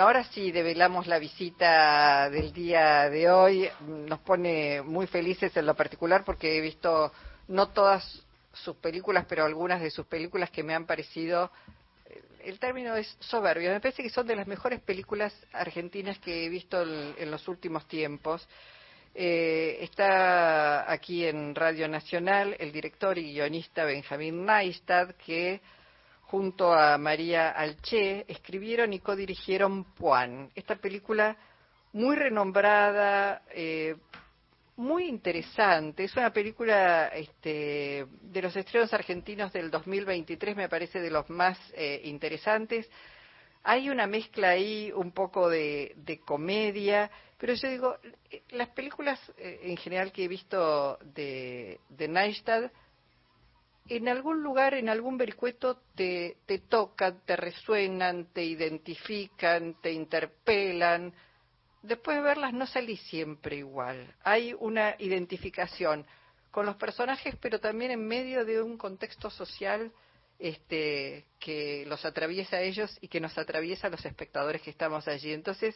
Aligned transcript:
Ahora 0.00 0.22
sí, 0.22 0.52
develamos 0.52 1.08
la 1.08 1.18
visita 1.18 2.30
del 2.30 2.52
día 2.52 3.10
de 3.10 3.28
hoy. 3.28 3.68
Nos 3.80 4.20
pone 4.20 4.80
muy 4.80 5.08
felices 5.08 5.56
en 5.56 5.66
lo 5.66 5.74
particular 5.74 6.24
porque 6.24 6.56
he 6.56 6.60
visto 6.60 7.12
no 7.48 7.70
todas 7.70 8.22
sus 8.52 8.76
películas, 8.76 9.26
pero 9.28 9.44
algunas 9.44 9.80
de 9.80 9.90
sus 9.90 10.06
películas 10.06 10.50
que 10.50 10.62
me 10.62 10.72
han 10.72 10.86
parecido, 10.86 11.50
eh, 12.06 12.22
el 12.44 12.60
término 12.60 12.94
es 12.94 13.16
soberbio, 13.18 13.72
me 13.72 13.80
parece 13.80 14.04
que 14.04 14.10
son 14.10 14.26
de 14.26 14.36
las 14.36 14.46
mejores 14.46 14.80
películas 14.80 15.34
argentinas 15.52 16.18
que 16.20 16.44
he 16.44 16.48
visto 16.48 16.80
en, 16.80 17.30
los 17.30 17.48
últimos 17.48 17.88
tiempos. 17.88 18.46
Eh, 19.16 19.78
está 19.80 20.90
aquí 20.92 21.24
en 21.24 21.56
Radio 21.56 21.88
Nacional 21.88 22.54
el 22.60 22.70
director 22.70 23.18
y 23.18 23.32
guionista 23.32 23.84
Benjamín 23.84 24.44
Neistad, 24.44 25.16
que 25.26 25.60
junto 26.30 26.74
a 26.74 26.98
María 26.98 27.50
Alché, 27.50 28.26
escribieron 28.28 28.92
y 28.92 29.00
codirigieron 29.00 29.84
Puan, 29.94 30.50
esta 30.54 30.76
película 30.76 31.36
muy 31.94 32.16
renombrada, 32.16 33.42
eh, 33.50 33.96
muy 34.76 35.04
interesante. 35.04 36.04
Es 36.04 36.14
una 36.16 36.30
película 36.30 37.08
este, 37.08 38.06
de 38.20 38.42
los 38.42 38.54
estrenos 38.54 38.92
argentinos 38.92 39.52
del 39.54 39.70
2023, 39.70 40.54
me 40.54 40.68
parece 40.68 41.00
de 41.00 41.10
los 41.10 41.28
más 41.30 41.58
eh, 41.74 42.02
interesantes. 42.04 42.90
Hay 43.62 43.88
una 43.88 44.06
mezcla 44.06 44.50
ahí 44.50 44.92
un 44.94 45.12
poco 45.12 45.48
de, 45.48 46.20
comedia, 46.26 47.10
pero 47.38 47.54
yo 47.54 47.70
digo, 47.70 47.96
eh, 48.30 48.42
las 48.50 48.68
películas 48.68 49.18
en 49.38 49.78
general 49.78 50.12
que 50.12 50.24
he 50.24 50.28
visto 50.28 50.98
de, 51.14 51.80
de 51.88 52.06
Neistad, 52.06 52.70
en 53.88 54.08
algún 54.08 54.42
lugar, 54.42 54.74
en 54.74 54.88
algún 54.88 55.16
vericueto, 55.16 55.80
te, 55.94 56.36
te 56.46 56.58
tocan, 56.58 57.20
te 57.24 57.36
resuenan, 57.36 58.26
te 58.32 58.44
identifican, 58.44 59.74
te 59.80 59.92
interpelan. 59.92 61.12
Después 61.82 62.18
de 62.18 62.22
verlas 62.22 62.52
no 62.52 62.66
salís 62.66 63.00
siempre 63.02 63.56
igual. 63.56 64.14
Hay 64.24 64.54
una 64.58 64.94
identificación 64.98 66.06
con 66.50 66.66
los 66.66 66.76
personajes, 66.76 67.36
pero 67.40 67.60
también 67.60 67.90
en 67.90 68.06
medio 68.06 68.44
de 68.44 68.62
un 68.62 68.76
contexto 68.76 69.30
social 69.30 69.92
este, 70.38 71.26
que 71.40 71.84
los 71.86 72.04
atraviesa 72.04 72.56
a 72.56 72.62
ellos 72.62 72.96
y 73.00 73.08
que 73.08 73.20
nos 73.20 73.36
atraviesa 73.38 73.88
a 73.88 73.90
los 73.90 74.04
espectadores 74.04 74.62
que 74.62 74.70
estamos 74.70 75.08
allí. 75.08 75.32
Entonces, 75.32 75.74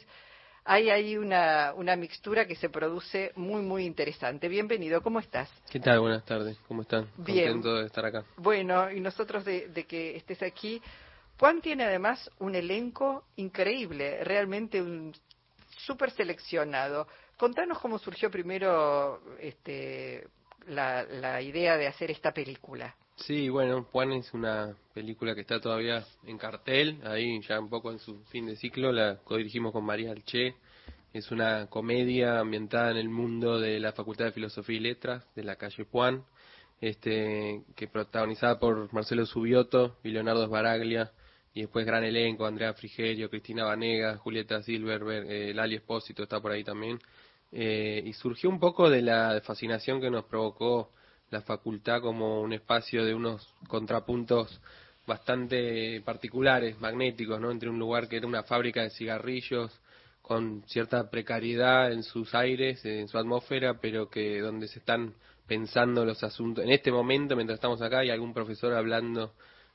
hay 0.64 0.90
ahí 0.90 1.16
una, 1.16 1.72
una 1.74 1.96
mixtura 1.96 2.46
que 2.46 2.54
se 2.54 2.68
produce 2.68 3.32
muy, 3.36 3.62
muy 3.62 3.84
interesante. 3.84 4.48
Bienvenido, 4.48 5.02
¿cómo 5.02 5.18
estás? 5.18 5.50
¿Qué 5.70 5.80
tal? 5.80 6.00
Buenas 6.00 6.24
tardes, 6.24 6.56
¿cómo 6.68 6.82
están? 6.82 7.08
Bien. 7.16 7.52
Contento 7.52 7.74
de 7.74 7.86
estar 7.86 8.04
acá. 8.04 8.24
Bueno, 8.36 8.90
y 8.90 9.00
nosotros 9.00 9.44
de, 9.44 9.86
que 9.88 10.16
estés 10.16 10.42
aquí. 10.42 10.80
Juan 11.38 11.60
tiene 11.60 11.84
además 11.84 12.30
un 12.38 12.54
elenco 12.54 13.24
increíble, 13.36 14.22
realmente 14.22 14.80
un 14.80 15.12
súper 15.78 16.12
seleccionado. 16.12 17.08
Contanos 17.36 17.80
cómo 17.80 17.98
surgió 17.98 18.30
primero 18.30 19.20
este, 19.40 20.28
la, 20.68 21.02
la 21.02 21.42
idea 21.42 21.76
de 21.76 21.88
hacer 21.88 22.12
esta 22.12 22.32
película. 22.32 22.94
Sí, 23.16 23.48
bueno, 23.48 23.84
Juan 23.92 24.12
es 24.12 24.32
una 24.34 24.74
película 24.94 25.34
que 25.34 25.42
está 25.42 25.60
todavía 25.60 26.04
en 26.26 26.38
cartel, 26.38 27.00
ahí 27.04 27.40
ya 27.42 27.60
un 27.60 27.68
poco 27.68 27.92
en 27.92 27.98
su 27.98 28.24
fin 28.24 28.46
de 28.46 28.56
ciclo, 28.56 28.90
la 28.90 29.18
codirigimos 29.24 29.72
con 29.72 29.84
María 29.84 30.10
Alché. 30.10 30.56
Es 31.12 31.30
una 31.30 31.66
comedia 31.68 32.40
ambientada 32.40 32.90
en 32.90 32.96
el 32.96 33.08
mundo 33.10 33.60
de 33.60 33.78
la 33.80 33.92
Facultad 33.92 34.24
de 34.26 34.32
Filosofía 34.32 34.76
y 34.76 34.80
Letras 34.80 35.24
de 35.36 35.44
la 35.44 35.56
calle 35.56 35.86
Juan, 35.90 36.24
este, 36.80 37.62
que 37.76 37.86
protagonizada 37.86 38.58
por 38.58 38.92
Marcelo 38.92 39.26
Subioto 39.26 39.98
y 40.02 40.10
Leonardo 40.10 40.46
Sbaraglia, 40.46 41.12
y 41.54 41.60
después 41.62 41.86
gran 41.86 42.02
elenco, 42.04 42.46
Andrea 42.46 42.74
Frigerio, 42.74 43.30
Cristina 43.30 43.64
Vanega, 43.64 44.16
Julieta 44.16 44.62
Silverberg, 44.62 45.30
eh, 45.30 45.54
Lali 45.54 45.76
Espósito 45.76 46.22
está 46.22 46.40
por 46.40 46.52
ahí 46.52 46.64
también. 46.64 46.98
Eh, 47.52 48.02
y 48.06 48.12
surgió 48.14 48.48
un 48.48 48.58
poco 48.58 48.88
de 48.88 49.02
la 49.02 49.40
fascinación 49.44 50.00
que 50.00 50.10
nos 50.10 50.24
provocó 50.24 50.90
la 51.32 51.40
facultad 51.40 52.00
como 52.00 52.42
un 52.42 52.52
espacio 52.52 53.04
de 53.04 53.14
unos 53.14 53.54
contrapuntos 53.66 54.60
bastante 55.06 56.00
particulares, 56.02 56.78
magnéticos, 56.80 57.40
¿no? 57.40 57.50
Entre 57.50 57.68
un 57.68 57.78
lugar 57.78 58.06
que 58.06 58.18
era 58.18 58.26
una 58.26 58.42
fábrica 58.42 58.82
de 58.82 58.90
cigarrillos 58.90 59.72
con 60.20 60.62
cierta 60.66 61.10
precariedad 61.10 61.90
en 61.90 62.02
sus 62.02 62.34
aires, 62.34 62.84
en 62.84 63.08
su 63.08 63.18
atmósfera, 63.18 63.80
pero 63.80 64.08
que 64.08 64.40
donde 64.40 64.68
se 64.68 64.78
están 64.78 65.14
pensando 65.46 66.04
los 66.04 66.22
asuntos. 66.22 66.64
En 66.64 66.70
este 66.70 66.92
momento, 66.92 67.34
mientras 67.34 67.56
estamos 67.56 67.80
acá, 67.82 68.00
hay 68.00 68.10
algún 68.10 68.34
profesor 68.34 68.74
hablando 68.74 69.32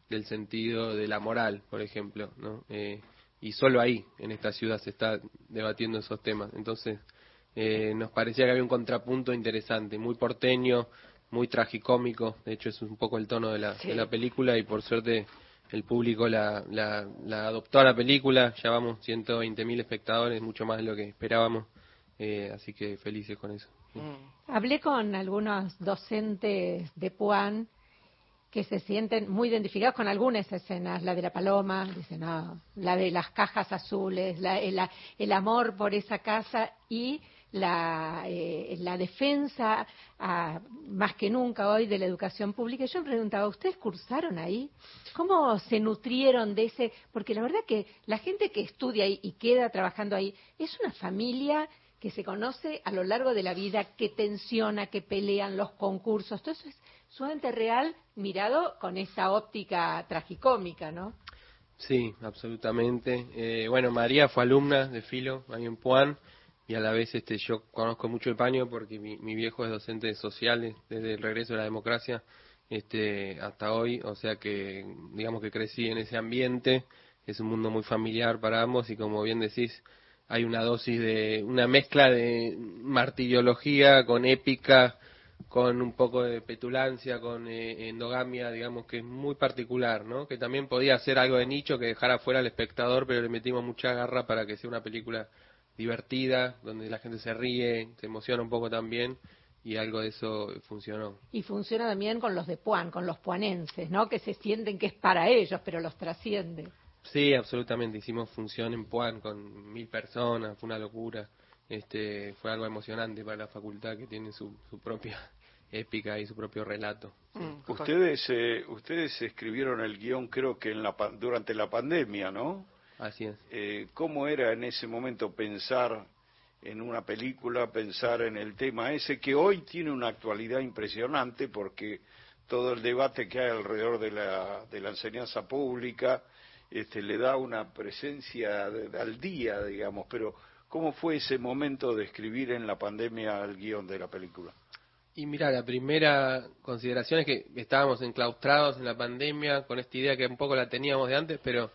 del 0.10 0.26
sentido 0.26 0.96
de 0.96 1.08
la 1.08 1.20
moral, 1.20 1.64
por 1.70 1.82
ejemplo, 1.82 2.32
¿no? 2.38 2.64
Eh, 2.70 3.02
y 3.42 3.52
solo 3.52 3.82
ahí, 3.82 4.06
en 4.20 4.32
esta 4.32 4.52
ciudad, 4.52 4.78
se 4.78 4.92
está 4.92 5.20
debatiendo 5.50 6.00
esos 6.00 6.22
temas. 6.22 6.52
Entonces, 6.54 7.00
eh, 7.56 7.94
nos 7.96 8.12
parecía 8.12 8.46
que 8.46 8.52
había 8.52 8.62
un 8.64 8.70
contrapunto 8.70 9.34
interesante, 9.34 9.98
muy 9.98 10.14
porteño, 10.14 10.88
muy 11.32 11.48
tragicómico, 11.48 12.38
de 12.46 12.54
hecho 12.54 12.70
es 12.70 12.82
un 12.82 12.96
poco 12.96 13.18
el 13.18 13.28
tono 13.28 13.50
de 13.50 13.60
la, 13.60 13.74
de 13.74 13.96
la 13.96 14.08
película 14.08 14.58
y 14.58 14.64
por 14.64 14.82
suerte 14.82 15.26
el 15.72 15.84
público 15.84 16.28
la, 16.28 16.64
la, 16.70 17.06
la 17.26 17.48
adoptó 17.48 17.80
a 17.80 17.84
la 17.84 17.96
película, 17.96 18.54
ya 18.64 18.70
vamos 18.70 19.00
120.000 19.06 19.80
espectadores, 19.80 20.42
mucho 20.42 20.66
más 20.66 20.78
de 20.78 20.84
lo 20.84 20.96
que 20.96 21.10
esperábamos, 21.10 21.66
eh, 22.18 22.52
así 22.54 22.74
que 22.74 22.98
felices 22.98 23.38
con 23.38 23.52
eso. 23.52 23.68
Mm. 23.94 24.52
Hablé 24.52 24.80
con 24.80 25.14
algunos 25.16 25.78
docentes 25.80 26.90
de 26.96 27.12
Puan 27.12 27.68
que 28.50 28.64
se 28.64 28.80
sienten 28.80 29.30
muy 29.30 29.50
identificados 29.50 29.94
con 29.96 30.08
algunas 30.08 30.50
escenas, 30.52 31.04
la 31.04 31.14
de 31.14 31.22
la 31.22 31.34
paloma, 31.34 31.86
dicen, 31.96 32.22
no, 32.22 32.62
la 32.76 32.96
de 32.96 33.12
las 33.12 33.30
cajas 33.32 33.72
azules, 33.74 34.40
la, 34.40 34.58
el, 34.60 34.80
el 35.18 35.32
amor 35.34 35.76
por 35.76 35.94
esa 35.94 36.20
casa 36.20 36.72
y 36.88 37.22
la, 37.52 38.24
eh, 38.28 38.76
la 38.80 38.98
defensa 38.98 39.88
más 40.20 41.16
que 41.16 41.30
nunca 41.30 41.70
hoy 41.70 41.86
de 41.88 42.00
la 42.00 42.06
educación 42.06 42.54
pública. 42.54 42.86
Yo 42.86 43.02
me 43.02 43.10
preguntaba, 43.10 43.48
¿ustedes 43.48 43.78
cursaron 43.78 44.38
ahí? 44.40 44.70
¿Cómo 45.14 45.58
se 45.60 45.80
nutrieron 45.80 46.56
de 46.56 46.66
ese? 46.66 46.92
Porque 47.12 47.34
la 47.34 47.42
verdad 47.42 47.60
que 47.68 47.86
la 48.06 48.18
gente 48.18 48.52
que 48.52 48.62
estudia 48.62 49.04
ahí 49.04 49.20
y 49.22 49.34
queda 49.34 49.70
trabajando 49.70 50.16
ahí 50.16 50.34
es 50.58 50.78
una 50.80 50.92
familia 50.94 51.70
que 52.00 52.12
se 52.12 52.24
conoce 52.24 52.82
a 52.86 52.92
lo 52.92 53.04
largo 53.04 53.34
de 53.34 53.44
la 53.44 53.54
vida, 53.54 53.84
que 53.96 54.10
tensiona, 54.10 54.88
que 54.88 55.02
pelean 55.02 55.58
los 55.58 55.72
concursos. 55.72 56.42
Todo 56.42 56.52
eso 56.52 56.70
es 56.70 56.80
sumamente 57.10 57.52
real 57.52 57.96
mirado 58.16 58.76
con 58.80 58.98
esa 58.98 59.32
óptica 59.32 60.06
tragicómica, 60.08 60.92
¿no? 60.92 61.14
Sí, 61.78 62.14
absolutamente. 62.22 63.28
Eh, 63.36 63.68
bueno, 63.68 63.92
María 63.92 64.30
fue 64.30 64.44
alumna 64.44 64.88
de 64.88 65.02
Filo 65.02 65.44
ahí 65.50 65.66
en 65.66 65.78
Puan 65.78 66.18
y 66.68 66.76
a 66.76 66.80
la 66.80 66.92
vez 66.92 67.16
este 67.16 67.38
yo 67.38 67.64
conozco 67.72 68.10
mucho 68.10 68.30
el 68.30 68.36
paño 68.36 68.70
porque 68.70 69.00
mi, 69.00 69.36
viejo 69.36 69.64
es 69.66 69.72
docente 69.72 70.08
de 70.08 70.16
sociales 70.16 70.76
desde 70.90 71.14
el 71.14 71.22
regreso 71.22 71.54
de 71.54 71.60
la 71.60 71.64
democracia 71.64 72.24
este 72.70 73.40
hasta 73.40 73.74
hoy 73.74 74.02
o 74.04 74.16
sea 74.16 74.36
que 74.36 74.86
digamos 75.14 75.42
que 75.42 75.52
crecí 75.52 75.88
en 75.88 75.98
ese 75.98 76.18
ambiente 76.18 76.84
es 77.26 77.40
un 77.40 77.48
mundo 77.48 77.70
muy 77.70 77.84
familiar 77.84 78.40
para 78.40 78.62
ambos 78.62 78.90
y 78.90 78.98
como 78.98 79.24
bien 79.24 79.40
decís 79.40 79.82
hay 80.28 80.44
una 80.44 80.62
dosis 80.62 81.00
de 81.00 81.42
una 81.46 81.68
mezcla 81.68 82.10
de 82.10 82.56
martillología 82.58 84.06
con 84.06 84.26
épica 84.26 84.98
con 85.48 85.82
un 85.82 85.94
poco 85.94 86.24
de 86.24 86.42
petulancia, 86.42 87.20
con 87.20 87.48
eh, 87.48 87.90
endogamia, 87.90 88.52
digamos 88.52 88.86
que 88.86 88.98
es 88.98 89.04
muy 89.04 89.36
particular, 89.36 90.04
¿no? 90.04 90.28
Que 90.28 90.38
también 90.38 90.68
podía 90.68 90.98
ser 91.00 91.20
algo 91.20 91.38
de 91.38 91.46
nicho 91.46 91.80
que 91.80 91.86
dejara 91.86 92.20
fuera 92.20 92.40
al 92.40 92.48
espectador, 92.48 93.08
pero 93.08 93.22
le 93.22 93.30
metimos 93.30 93.64
mucha 93.64 93.94
garra 93.94 94.28
para 94.28 94.46
que 94.46 94.58
sea 94.58 94.70
una 94.70 94.84
película 94.84 95.30
divertida, 95.78 96.58
donde 96.64 96.90
la 96.90 97.00
gente 97.00 97.20
se 97.20 97.34
ríe, 97.34 97.90
se 98.00 98.08
emociona 98.08 98.42
un 98.42 98.50
poco 98.50 98.70
también 98.70 99.18
y 99.64 99.76
algo 99.76 100.00
de 100.00 100.10
eso 100.10 100.50
funcionó. 100.68 101.20
Y 101.32 101.44
funciona 101.44 101.90
también 101.90 102.20
con 102.20 102.34
los 102.34 102.48
de 102.48 102.58
Puan, 102.58 102.90
con 102.90 103.06
los 103.06 103.20
puanenses, 103.20 103.90
¿no? 103.90 104.08
Que 104.08 104.20
se 104.20 104.34
sienten 104.34 104.80
que 104.80 104.88
es 104.88 104.94
para 104.94 105.28
ellos, 105.28 105.60
pero 105.64 105.80
los 105.80 105.98
trasciende. 105.98 106.70
Sí, 107.04 107.34
absolutamente. 107.34 107.98
Hicimos 107.98 108.30
función 108.30 108.74
en 108.74 108.86
Puan 108.86 109.20
con 109.20 109.72
mil 109.74 109.88
personas, 109.88 110.58
fue 110.58 110.68
una 110.68 110.80
locura. 110.80 111.30
Este, 111.68 112.34
fue 112.36 112.52
algo 112.52 112.66
emocionante 112.66 113.26
para 113.26 113.38
la 113.38 113.48
facultad 113.48 113.98
que 113.98 114.08
tiene 114.08 114.32
su, 114.32 114.56
su 114.70 114.80
propia 114.80 115.20
épica 115.72 116.18
y 116.18 116.26
su 116.26 116.34
propio 116.34 116.64
relato. 116.64 117.12
Mm, 117.34 117.70
ustedes, 117.70 118.26
eh, 118.30 118.64
ustedes 118.70 119.22
escribieron 119.22 119.82
el 119.82 119.98
guion 119.98 120.28
creo 120.28 120.58
que 120.58 120.72
en 120.72 120.82
la, 120.82 120.96
durante 121.20 121.54
la 121.54 121.70
pandemia, 121.70 122.32
¿no? 122.32 122.66
Así 122.98 123.26
es. 123.26 123.36
Eh, 123.52 123.88
¿Cómo 123.94 124.28
era 124.28 124.52
en 124.54 124.64
ese 124.64 124.88
momento 124.88 125.32
pensar 125.32 126.06
en 126.62 126.82
una 126.82 127.06
película, 127.06 127.72
pensar 127.72 128.22
en 128.22 128.38
el 128.38 128.56
tema 128.56 128.92
ese 128.92 129.20
que 129.20 129.36
hoy 129.36 129.62
tiene 129.62 129.92
una 129.92 130.08
actualidad 130.08 130.60
impresionante 130.60 131.48
porque 131.48 132.02
todo 132.48 132.74
el 132.74 132.82
debate 132.82 133.28
que 133.28 133.40
hay 133.40 133.50
alrededor 133.50 134.00
de 134.00 134.12
la, 134.12 134.66
de 134.72 134.80
la 134.80 134.90
enseñanza 134.90 135.48
pública 135.48 136.24
este, 136.72 137.02
le 137.02 137.18
da 137.18 137.38
una 137.38 137.72
presencia 137.72 138.66
al 138.66 139.20
día, 139.20 139.64
digamos, 139.64 140.08
pero 140.10 140.36
¿cómo 140.68 140.92
fue 140.94 141.18
ese 141.18 141.38
momento 141.38 141.96
de 141.96 142.06
escribir 142.06 142.52
en 142.52 142.66
la 142.66 142.78
pandemia 142.78 143.44
el 143.44 143.56
guion 143.56 143.88
de 143.88 144.00
la 144.00 144.08
película? 144.08 144.52
Y 145.16 145.26
mira, 145.26 145.50
la 145.50 145.64
primera 145.64 146.46
consideración 146.62 147.22
es 147.22 147.26
que 147.26 147.46
estábamos 147.56 148.02
enclaustrados 148.02 148.78
en 148.78 148.86
la 148.86 148.96
pandemia 148.96 149.66
con 149.66 149.80
esta 149.80 149.98
idea 149.98 150.16
que 150.16 150.28
un 150.28 150.38
poco 150.38 150.56
la 150.56 150.70
teníamos 150.70 151.08
de 151.10 151.16
antes, 151.16 151.40
pero 151.44 151.72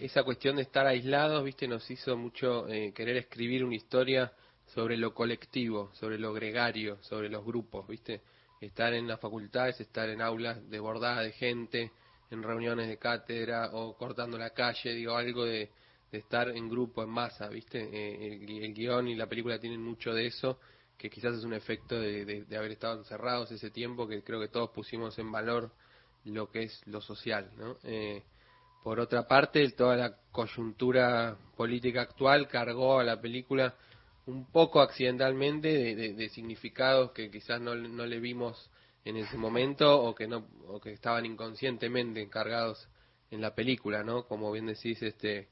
esa 0.00 0.22
cuestión 0.22 0.56
de 0.56 0.62
estar 0.62 0.86
aislados, 0.86 1.44
viste, 1.44 1.68
nos 1.68 1.90
hizo 1.90 2.16
mucho 2.16 2.68
eh, 2.68 2.92
querer 2.94 3.16
escribir 3.16 3.64
una 3.64 3.74
historia 3.74 4.32
sobre 4.66 4.96
lo 4.96 5.14
colectivo, 5.14 5.90
sobre 5.94 6.18
lo 6.18 6.32
gregario, 6.32 6.98
sobre 7.02 7.28
los 7.28 7.44
grupos, 7.44 7.86
viste, 7.86 8.22
estar 8.60 8.94
en 8.94 9.06
las 9.06 9.20
facultades, 9.20 9.80
estar 9.80 10.08
en 10.08 10.20
aulas 10.20 10.68
desbordadas 10.68 11.24
de 11.24 11.32
gente, 11.32 11.92
en 12.30 12.42
reuniones 12.42 12.88
de 12.88 12.98
cátedra 12.98 13.70
o 13.72 13.96
cortando 13.96 14.36
la 14.38 14.50
calle, 14.50 14.94
digo, 14.94 15.14
algo 15.14 15.44
de, 15.44 15.70
estar 16.10 16.48
en 16.48 16.68
grupo, 16.68 17.02
en 17.02 17.10
masa, 17.10 17.48
viste, 17.48 17.78
eh, 17.78 18.34
el, 18.42 18.72
guion 18.72 19.08
y 19.08 19.14
la 19.14 19.26
película 19.26 19.60
tienen 19.60 19.82
mucho 19.82 20.14
de 20.14 20.26
eso, 20.26 20.58
que 20.96 21.10
quizás 21.10 21.36
es 21.36 21.44
un 21.44 21.52
efecto 21.52 22.00
de, 22.00 22.24
de 22.24 22.56
haber 22.56 22.72
estado 22.72 22.98
encerrados 22.98 23.52
ese 23.52 23.70
tiempo, 23.70 24.08
que 24.08 24.22
creo 24.22 24.40
que 24.40 24.48
todos 24.48 24.70
pusimos 24.70 25.18
en 25.18 25.30
valor 25.30 25.70
lo 26.24 26.50
que 26.50 26.64
es 26.64 26.86
lo 26.86 27.00
social, 27.00 27.50
¿no? 27.56 27.76
Eh, 27.84 28.22
por 28.86 29.00
otra 29.00 29.26
parte, 29.26 29.68
toda 29.72 29.96
la 29.96 30.16
coyuntura 30.30 31.36
política 31.56 32.02
actual 32.02 32.46
cargó 32.46 33.00
a 33.00 33.02
la 33.02 33.20
película 33.20 33.74
un 34.26 34.46
poco 34.52 34.80
accidentalmente 34.80 35.96
de, 35.96 36.28
significados 36.28 37.10
que 37.10 37.28
quizás 37.28 37.60
no, 37.60 37.74
le 37.74 38.20
vimos 38.20 38.70
en 39.04 39.16
ese 39.16 39.36
momento 39.38 40.00
o 40.00 40.14
que 40.14 40.28
no 40.28 40.46
o 40.68 40.78
que 40.78 40.92
estaban 40.92 41.26
inconscientemente 41.26 42.22
encargados 42.22 42.88
en 43.32 43.40
la 43.40 43.56
película, 43.56 44.04
¿no? 44.04 44.24
Como 44.28 44.52
bien 44.52 44.66
decís, 44.66 45.02
este 45.02 45.48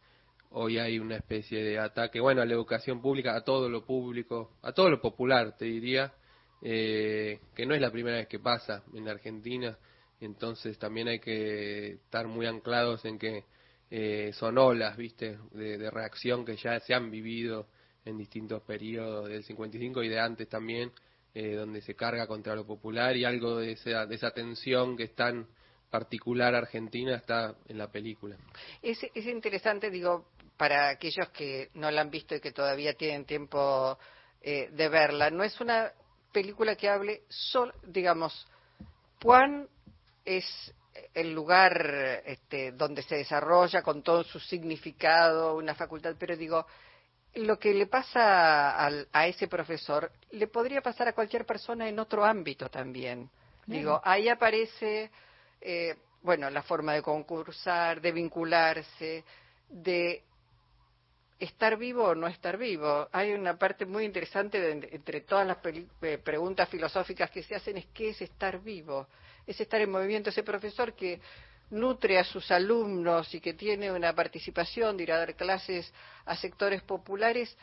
hoy 0.51 0.79
hay 0.79 1.01
una 1.01 1.17
especie 1.17 1.61
de 1.61 1.81
ataque, 1.81 2.21
bueno, 2.21 2.41
a 2.41 2.45
la 2.45 2.55
educación 2.55 3.03
pública, 3.03 3.35
a 3.35 3.43
todo 3.43 3.69
lo 3.69 3.85
público, 3.85 4.53
a 4.63 4.71
todo 4.71 4.89
lo 4.89 5.01
popular, 5.01 5.57
te 5.57 5.65
diría, 5.65 6.15
eh, 6.63 7.41
que 7.53 7.67
no 7.67 7.75
es 7.75 7.81
la 7.81 7.91
primera 7.91 8.19
vez 8.19 8.29
que 8.29 8.39
pasa 8.39 8.85
en 8.95 9.05
la 9.05 9.11
Argentina 9.11 9.77
entonces 10.21 10.79
también 10.79 11.09
hay 11.09 11.21
que 11.21 11.93
estar 11.93 12.27
muy 12.27 12.47
anclados 12.47 13.05
en 13.05 13.19
que 13.19 13.45
eh, 13.91 14.33
son 14.35 14.59
olas, 14.59 14.97
viste, 14.97 15.39
de, 15.53 15.91
reacción 15.91 16.45
que 16.45 16.57
ya 16.57 16.81
se 16.81 16.95
han 16.95 17.11
vivido 17.11 17.69
en 18.05 18.19
distintos 18.19 18.63
periodos 18.63 19.29
del 19.29 19.45
55 19.45 20.03
y 20.03 20.09
de 20.09 20.21
antes 20.21 20.49
también, 20.49 20.93
eh, 21.35 21.55
donde 21.55 21.81
se 21.81 21.95
carga 21.95 22.27
contra 22.27 22.55
lo 22.55 22.67
popular 22.67 23.17
y 23.17 23.25
algo 23.25 23.59
de 23.59 23.73
esa, 23.73 24.07
de 24.07 24.15
esa 24.15 24.31
tensión 24.31 24.97
que 24.97 25.05
es 25.05 25.15
tan 25.15 25.47
particular 25.91 26.55
argentina 26.55 27.15
está 27.15 27.55
en 27.69 27.79
la 27.79 27.91
película. 27.91 28.37
Es, 28.83 28.99
es 29.15 29.27
interesante, 29.27 29.91
digo, 29.91 30.27
para 30.57 30.89
aquellos 30.89 31.29
que 31.31 31.71
no 31.75 31.91
la 31.91 32.01
han 32.01 32.11
visto 32.11 32.35
y 32.35 32.41
que 32.41 32.53
todavía 32.53 32.95
tienen 32.95 33.25
tiempo 33.25 33.99
eh, 34.41 34.71
de 34.73 34.89
verla, 34.89 35.31
no 35.31 35.45
es 35.45 35.61
una 35.61 35.93
película 36.33 36.77
que 36.77 36.89
hable 36.89 37.23
solo, 37.29 37.73
digamos, 37.87 38.47
Juan 39.23 39.69
es 40.25 40.75
el 41.13 41.33
lugar 41.33 42.23
este, 42.25 42.73
donde 42.73 43.03
se 43.03 43.17
desarrolla 43.17 43.83
con 43.83 44.03
todo 44.03 44.23
su 44.23 44.39
significado 44.39 45.57
una 45.57 45.75
facultad, 45.75 46.15
pero 46.19 46.37
digo, 46.37 46.67
lo 47.35 47.59
que 47.59 47.75
le 47.75 47.87
pasa 47.87 48.87
a, 48.87 49.27
ese 49.27 49.49
profesor 49.49 50.11
le 50.31 50.47
podría 50.47 50.81
pasar 50.81 51.09
a 51.09 51.13
cualquier 51.13 51.45
persona 51.45 51.89
en 51.89 51.99
otro 51.99 52.25
ámbito 52.25 52.69
también. 52.69 53.29
Digo, 53.67 54.01
ahí 54.05 54.29
aparece, 54.29 55.11
eh, 55.61 55.97
bueno, 56.23 56.51
la 56.51 56.63
forma 56.63 56.93
de 56.93 57.03
concursar, 57.03 58.01
de 58.01 58.13
vincularse, 58.13 59.25
de 59.69 60.23
estar 61.39 61.77
vivo 61.77 62.05
o 62.05 62.15
no 62.15 62.27
estar 62.27 62.59
vivo. 62.59 63.09
Hay 63.11 63.33
una 63.33 63.59
parte 63.59 63.87
muy 63.87 64.05
interesante 64.05 64.71
entre 64.71 65.23
todas 65.23 65.47
las 65.47 65.59
eh, 66.03 66.19
preguntas 66.19 66.69
filosóficas 66.69 67.31
que 67.31 67.43
se 67.43 67.55
hacen 67.55 67.79
es 67.79 67.87
qué 67.87 68.11
es 68.11 68.21
estar 68.21 68.61
vivo 68.61 69.09
es 69.47 69.61
estar 69.61 69.81
en 69.81 69.91
movimiento. 69.91 70.31
Ese 70.31 70.43
profesor 70.43 70.95
que 70.95 71.21
nutre 71.71 72.19
a 72.19 72.25
sus 72.25 72.51
alumnos 72.51 73.35
y 73.35 73.41
que 73.41 73.55
tiene 73.55 73.91
una 73.91 74.15
participación 74.15 74.97
de 74.97 75.03
ir 75.05 75.13
a 75.13 75.19
dar 75.19 75.35
clases 75.35 75.93
a 76.25 76.37
sectores 76.37 76.83
populares, 76.83 77.57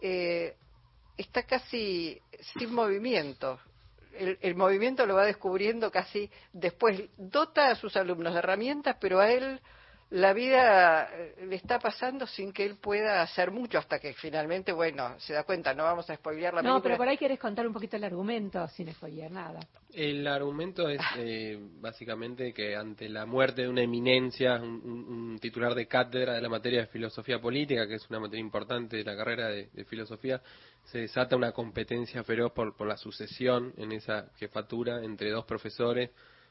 eh, 0.00 0.54
está 1.16 1.44
casi 1.44 2.20
sin 2.58 2.72
movimiento. 2.72 3.60
El, 4.12 4.38
el, 4.42 4.54
movimiento 4.54 5.06
lo 5.06 5.14
va 5.14 5.24
descubriendo 5.24 5.90
casi 5.90 6.30
después. 6.52 7.02
Dota 7.16 7.68
a 7.68 7.74
sus 7.74 7.96
alumnos 7.96 8.32
de 8.32 8.38
herramientas, 8.38 8.96
pero 9.00 9.18
a 9.18 9.30
él 9.30 9.60
la 10.14 10.32
vida 10.32 11.08
eh, 11.12 11.44
le 11.48 11.56
está 11.56 11.80
pasando 11.80 12.24
sin 12.24 12.52
que 12.52 12.64
él 12.64 12.76
pueda 12.76 13.20
hacer 13.20 13.50
mucho 13.50 13.78
hasta 13.78 13.98
que 13.98 14.12
finalmente, 14.14 14.72
bueno, 14.72 15.18
se 15.18 15.32
da 15.32 15.42
cuenta, 15.42 15.74
no 15.74 15.82
vamos 15.82 16.08
a 16.08 16.14
spoilear 16.14 16.54
la 16.54 16.60
película. 16.60 16.78
No, 16.78 16.82
pero 16.82 16.96
por 16.96 17.08
ahí 17.08 17.18
quieres 17.18 17.40
contar 17.40 17.66
un 17.66 17.72
poquito 17.72 17.96
el 17.96 18.04
argumento 18.04 18.66
sin 18.68 18.92
spoilear 18.92 19.32
nada. 19.32 19.58
El 19.92 20.24
argumento 20.28 20.88
es 20.88 21.00
eh, 21.16 21.58
básicamente 21.80 22.52
que 22.52 22.76
ante 22.76 23.08
la 23.08 23.26
muerte 23.26 23.62
de 23.62 23.68
una 23.68 23.82
eminencia, 23.82 24.54
un, 24.62 25.36
titular 25.40 25.74
de 25.74 25.88
cátedra 25.88 26.34
de 26.34 26.42
la 26.42 26.48
materia 26.48 26.82
de 26.82 26.86
filosofía 26.86 27.40
política, 27.40 27.88
que 27.88 27.94
es 27.94 28.08
una 28.08 28.20
materia 28.20 28.40
importante 28.40 28.98
de 28.98 29.04
la 29.04 29.16
carrera 29.16 29.48
de, 29.48 29.68
filosofía, 29.84 30.40
se 30.84 30.98
desata 30.98 31.34
una 31.34 31.50
competencia 31.50 32.22
feroz 32.22 32.52
por, 32.52 32.76
por 32.76 32.86
la 32.86 32.96
sucesión 32.96 33.72
en 33.78 33.90
esa 33.90 34.28
jefatura 34.36 35.02
entre 35.02 35.32
dos 35.32 35.44
profesores, 35.44 36.10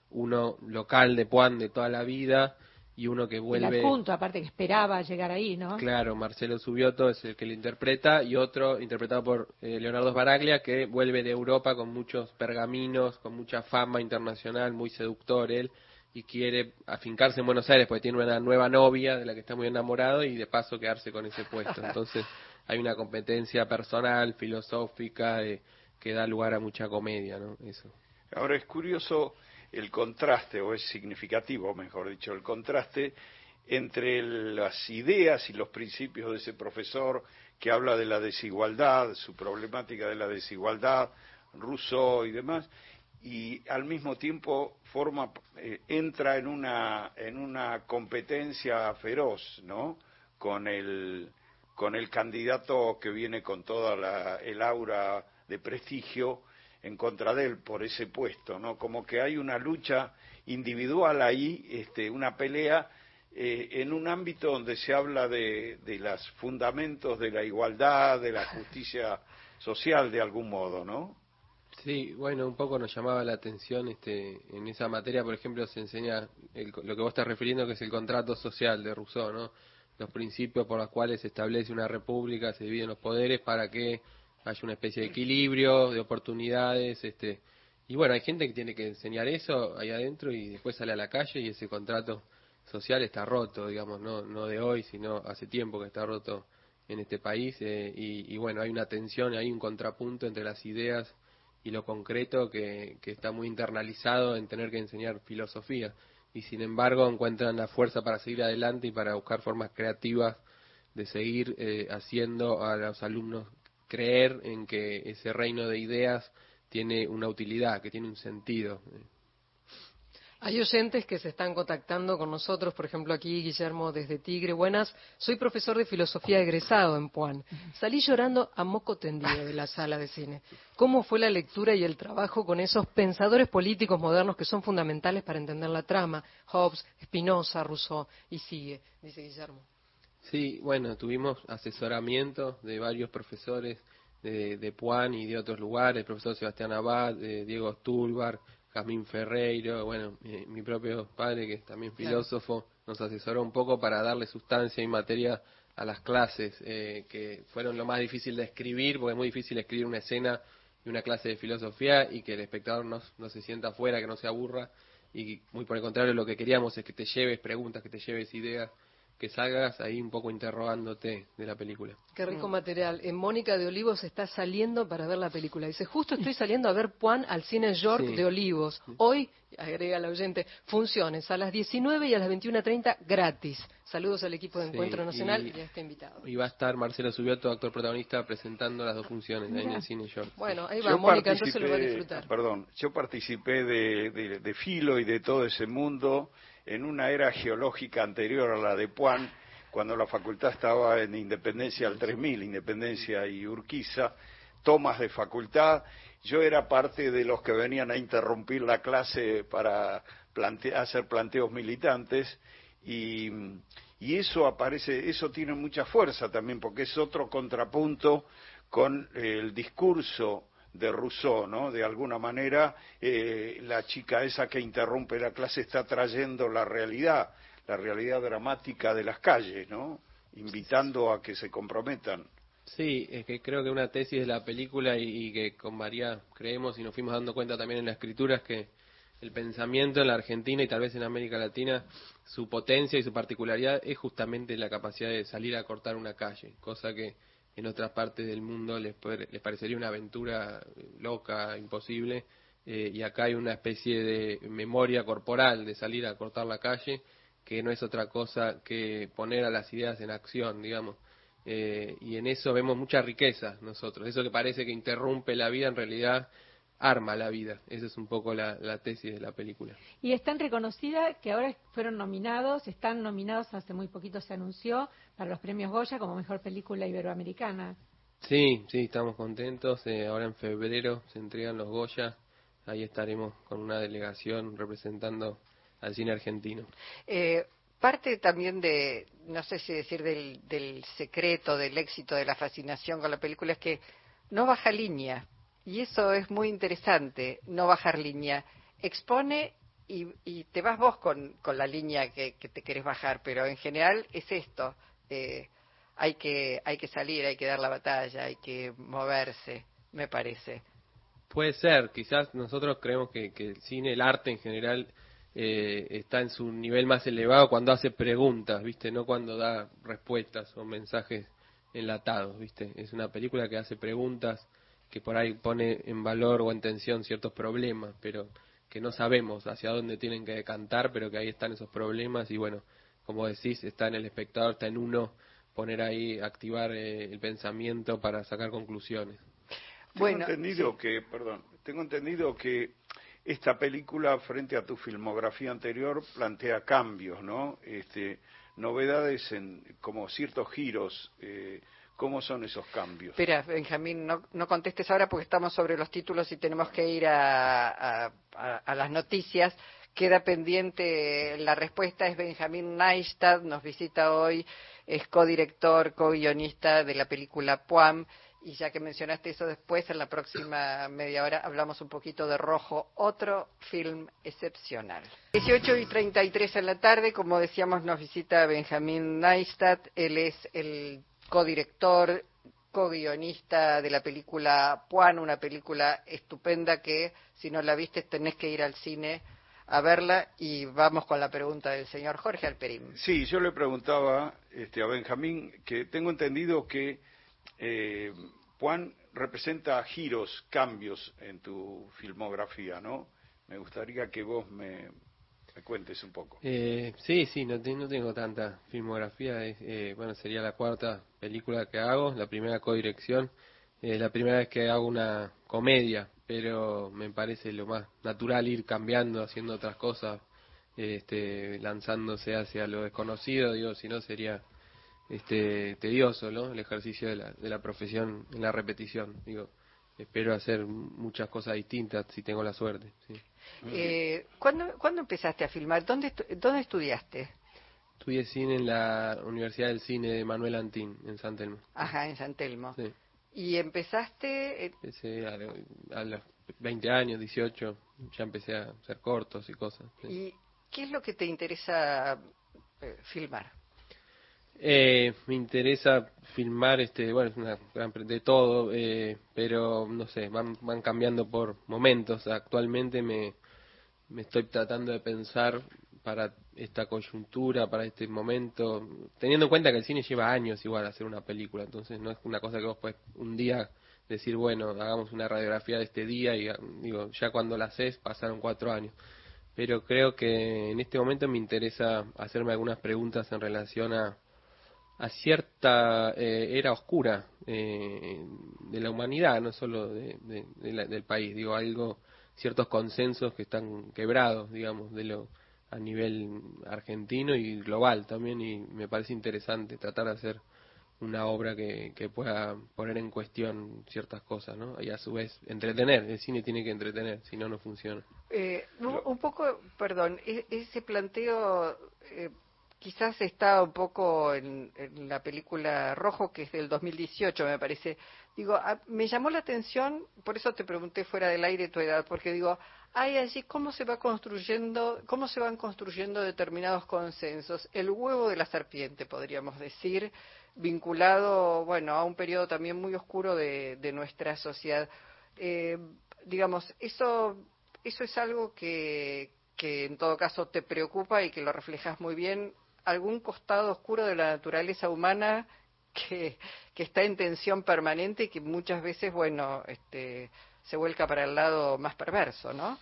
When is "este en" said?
73.87-74.67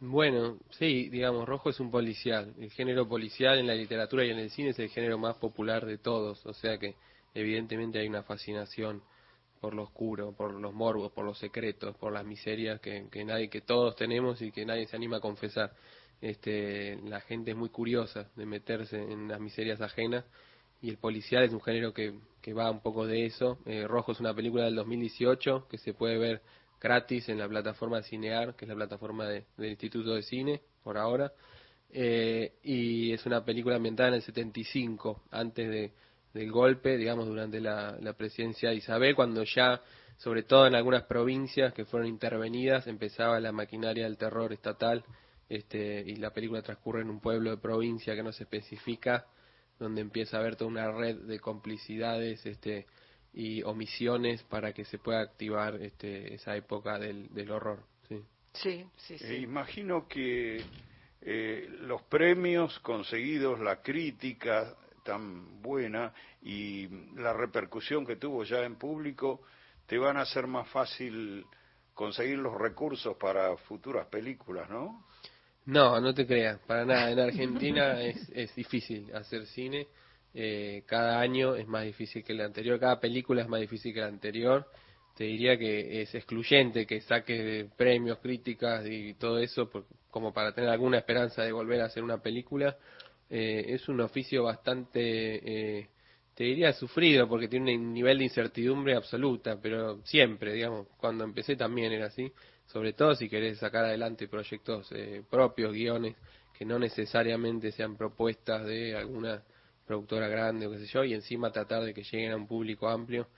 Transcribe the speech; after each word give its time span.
Bueno, 0.00 0.58
sí, 0.70 1.08
digamos, 1.10 1.48
Rojo 1.48 1.70
es 1.70 1.78
un 1.78 1.90
policial. 1.90 2.54
El 2.58 2.70
género 2.70 3.08
policial 3.08 3.58
en 3.58 3.68
la 3.68 3.74
literatura 3.74 4.24
y 4.24 4.30
en 4.30 4.38
el 4.38 4.50
cine 4.50 4.70
es 4.70 4.78
el 4.78 4.88
género 4.88 5.16
más 5.16 5.36
popular 5.36 5.86
de 5.86 5.98
todos, 5.98 6.44
o 6.44 6.52
sea 6.54 6.76
que 6.78 6.96
evidentemente 7.34 8.00
hay 8.00 8.08
una 8.08 8.24
fascinación 8.24 9.02
por 9.60 9.74
lo 9.74 9.84
oscuro, 9.84 10.32
por 10.32 10.52
los 10.54 10.74
morbos, 10.74 11.12
por 11.12 11.24
los 11.24 11.38
secretos, 11.38 11.96
por 11.96 12.12
las 12.12 12.24
miserias 12.24 12.80
que, 12.80 13.06
que 13.12 13.24
nadie, 13.24 13.48
que 13.48 13.60
todos 13.60 13.94
tenemos 13.94 14.42
y 14.42 14.50
que 14.50 14.66
nadie 14.66 14.88
se 14.88 14.96
anima 14.96 15.18
a 15.18 15.20
confesar 15.20 15.72
este, 16.22 17.00
la 17.04 17.20
gente 17.20 17.50
es 17.50 17.56
muy 17.56 17.68
curiosa 17.68 18.30
de 18.36 18.46
meterse 18.46 18.96
en 18.96 19.28
las 19.28 19.40
miserias 19.40 19.80
ajenas 19.80 20.24
y 20.80 20.88
el 20.88 20.96
policial 20.96 21.42
es 21.42 21.52
un 21.52 21.60
género 21.60 21.92
que, 21.92 22.14
que 22.40 22.54
va 22.54 22.70
un 22.70 22.80
poco 22.80 23.06
de 23.06 23.26
eso. 23.26 23.58
Eh, 23.66 23.86
Rojo 23.86 24.12
es 24.12 24.20
una 24.20 24.32
película 24.32 24.64
del 24.64 24.76
2018 24.76 25.66
que 25.68 25.78
se 25.78 25.94
puede 25.94 26.18
ver 26.18 26.42
gratis 26.80 27.28
en 27.28 27.38
la 27.38 27.48
plataforma 27.48 28.02
Cinear, 28.02 28.54
que 28.54 28.64
es 28.64 28.68
la 28.68 28.76
plataforma 28.76 29.26
del 29.26 29.44
Instituto 29.58 30.14
de 30.14 30.22
Cine, 30.22 30.62
por 30.84 30.96
ahora. 30.96 31.32
Eh, 31.90 32.54
y 32.62 33.12
es 33.12 33.26
una 33.26 33.44
película 33.44 33.76
ambientada 33.76 34.10
en 34.10 34.14
el 34.14 34.22
75, 34.22 35.22
antes 35.32 35.68
de, 35.68 35.92
del 36.34 36.50
golpe, 36.52 36.96
digamos, 36.96 37.26
durante 37.26 37.60
la, 37.60 37.96
la 38.00 38.12
presidencia 38.12 38.70
de 38.70 38.76
Isabel, 38.76 39.16
cuando 39.16 39.42
ya, 39.42 39.80
sobre 40.16 40.44
todo 40.44 40.68
en 40.68 40.76
algunas 40.76 41.02
provincias 41.04 41.74
que 41.74 41.84
fueron 41.84 42.08
intervenidas, 42.08 42.86
empezaba 42.86 43.40
la 43.40 43.52
maquinaria 43.52 44.04
del 44.04 44.16
terror 44.16 44.52
estatal 44.52 45.04
este, 45.48 46.00
y 46.06 46.16
la 46.16 46.30
película 46.30 46.62
transcurre 46.62 47.02
en 47.02 47.10
un 47.10 47.20
pueblo 47.20 47.50
de 47.50 47.56
provincia 47.56 48.14
que 48.14 48.22
no 48.22 48.32
se 48.32 48.44
especifica, 48.44 49.26
donde 49.78 50.00
empieza 50.00 50.36
a 50.36 50.40
haber 50.40 50.56
toda 50.56 50.70
una 50.70 50.90
red 50.90 51.16
de 51.16 51.40
complicidades 51.40 52.44
este, 52.46 52.86
y 53.32 53.62
omisiones 53.62 54.42
para 54.44 54.72
que 54.72 54.84
se 54.84 54.98
pueda 54.98 55.20
activar 55.20 55.76
este, 55.82 56.34
esa 56.34 56.56
época 56.56 56.98
del, 56.98 57.50
horror. 57.50 57.84
Sí, 58.54 58.86
sí, 58.96 59.18
sí. 59.18 59.24
Eh, 59.24 59.38
imagino 59.38 60.06
que 60.06 60.62
eh, 61.22 61.68
los 61.80 62.02
premios 62.02 62.78
conseguidos, 62.80 63.60
la 63.60 63.80
crítica 63.80 64.76
tan 65.02 65.62
buena 65.62 66.12
y 66.42 66.88
la 67.16 67.32
repercusión 67.32 68.04
que 68.06 68.16
tuvo 68.16 68.44
ya 68.44 68.64
en 68.64 68.76
público, 68.76 69.42
te 69.86 69.98
van 69.98 70.16
a 70.16 70.22
hacer 70.22 70.46
más 70.46 70.68
fácil 70.68 71.44
conseguir 71.94 72.38
los 72.38 72.54
recursos 72.58 73.16
para 73.16 73.56
futuras 73.56 74.06
películas, 74.06 74.68
¿no? 74.70 75.06
No, 75.66 76.00
no 76.00 76.12
te 76.12 76.26
creas, 76.26 76.58
para 76.66 76.84
nada. 76.84 77.10
En 77.10 77.20
Argentina 77.20 78.00
es, 78.02 78.28
es 78.34 78.54
difícil 78.54 79.14
hacer 79.14 79.46
cine. 79.46 79.86
Eh, 80.34 80.82
cada 80.86 81.20
año 81.20 81.54
es 81.56 81.66
más 81.66 81.84
difícil 81.84 82.24
que 82.24 82.32
el 82.32 82.40
anterior, 82.40 82.80
cada 82.80 82.98
película 82.98 83.42
es 83.42 83.48
más 83.48 83.60
difícil 83.60 83.92
que 83.92 84.00
la 84.00 84.06
anterior. 84.06 84.66
Te 85.16 85.24
diría 85.24 85.58
que 85.58 86.02
es 86.02 86.14
excluyente 86.14 86.86
que 86.86 87.02
saques 87.02 87.70
premios, 87.76 88.18
críticas 88.18 88.86
y 88.86 89.14
todo 89.14 89.38
eso 89.38 89.70
como 90.10 90.32
para 90.32 90.54
tener 90.54 90.70
alguna 90.70 90.98
esperanza 90.98 91.42
de 91.42 91.52
volver 91.52 91.82
a 91.82 91.86
hacer 91.86 92.02
una 92.02 92.18
película. 92.22 92.76
Eh, 93.28 93.66
es 93.68 93.88
un 93.88 94.00
oficio 94.00 94.44
bastante, 94.44 95.00
eh, 95.80 95.88
te 96.42 96.48
diría, 96.48 96.72
sufrido 96.72 97.28
porque 97.28 97.46
tiene 97.46 97.76
un 97.76 97.92
nivel 97.92 98.18
de 98.18 98.24
incertidumbre 98.24 98.96
absoluta, 98.96 99.60
pero 99.62 100.00
siempre, 100.04 100.52
digamos, 100.52 100.88
cuando 100.96 101.22
empecé 101.22 101.54
también 101.54 101.92
era 101.92 102.06
así 102.06 102.32
sobre 102.66 102.94
todo 102.94 103.14
si 103.14 103.28
querés 103.28 103.58
sacar 103.58 103.84
adelante 103.84 104.26
proyectos 104.26 104.90
eh, 104.90 105.22
propios, 105.30 105.72
guiones, 105.72 106.16
que 106.58 106.64
no 106.64 106.80
necesariamente 106.80 107.70
sean 107.70 107.96
propuestas 107.96 108.64
de 108.64 108.96
alguna 108.96 109.42
productora 109.86 110.26
grande 110.26 110.66
o 110.66 110.72
qué 110.72 110.78
sé 110.78 110.86
yo, 110.86 111.04
y 111.04 111.14
encima 111.14 111.52
tratar 111.52 111.84
de 111.84 111.94
que 111.94 112.02
lleguen 112.02 112.32
a 112.32 112.36
un 112.36 112.48
público 112.48 112.88
amplio. 112.88 113.28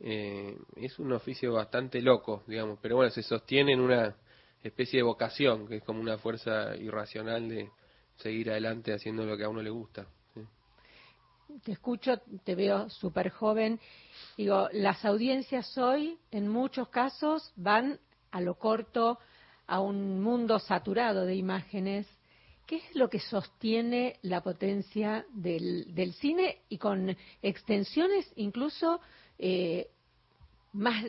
Eh, 0.00 0.56
es 0.76 0.98
un 0.98 1.12
oficio 1.12 1.52
bastante 1.52 2.00
loco, 2.00 2.44
digamos, 2.46 2.78
pero 2.80 2.96
bueno, 2.96 3.10
se 3.10 3.22
sostiene 3.22 3.72
en 3.72 3.80
una 3.80 4.16
especie 4.62 5.00
de 5.00 5.02
vocación, 5.02 5.66
que 5.66 5.76
es 5.76 5.82
como 5.82 6.00
una 6.00 6.16
fuerza 6.16 6.74
irracional 6.76 7.46
de 7.46 7.68
seguir 8.16 8.50
adelante 8.50 8.94
haciendo 8.94 9.26
lo 9.26 9.36
que 9.36 9.44
a 9.44 9.50
uno 9.50 9.60
le 9.60 9.70
gusta. 9.70 10.06
Te 11.62 11.72
escucho, 11.72 12.18
te 12.44 12.54
veo 12.54 12.90
súper 12.90 13.30
joven. 13.30 13.78
Digo, 14.36 14.68
las 14.72 15.04
audiencias 15.04 15.76
hoy, 15.78 16.18
en 16.30 16.48
muchos 16.48 16.88
casos, 16.88 17.52
van 17.56 18.00
a 18.32 18.40
lo 18.40 18.56
corto, 18.56 19.18
a 19.66 19.80
un 19.80 20.20
mundo 20.20 20.58
saturado 20.58 21.24
de 21.24 21.36
imágenes. 21.36 22.06
¿Qué 22.66 22.76
es 22.76 22.94
lo 22.96 23.08
que 23.08 23.20
sostiene 23.20 24.18
la 24.22 24.42
potencia 24.42 25.24
del, 25.32 25.94
del 25.94 26.14
cine 26.14 26.62
y 26.68 26.78
con 26.78 27.16
extensiones 27.42 28.30
incluso 28.36 29.00
eh, 29.38 29.88
más, 30.72 31.04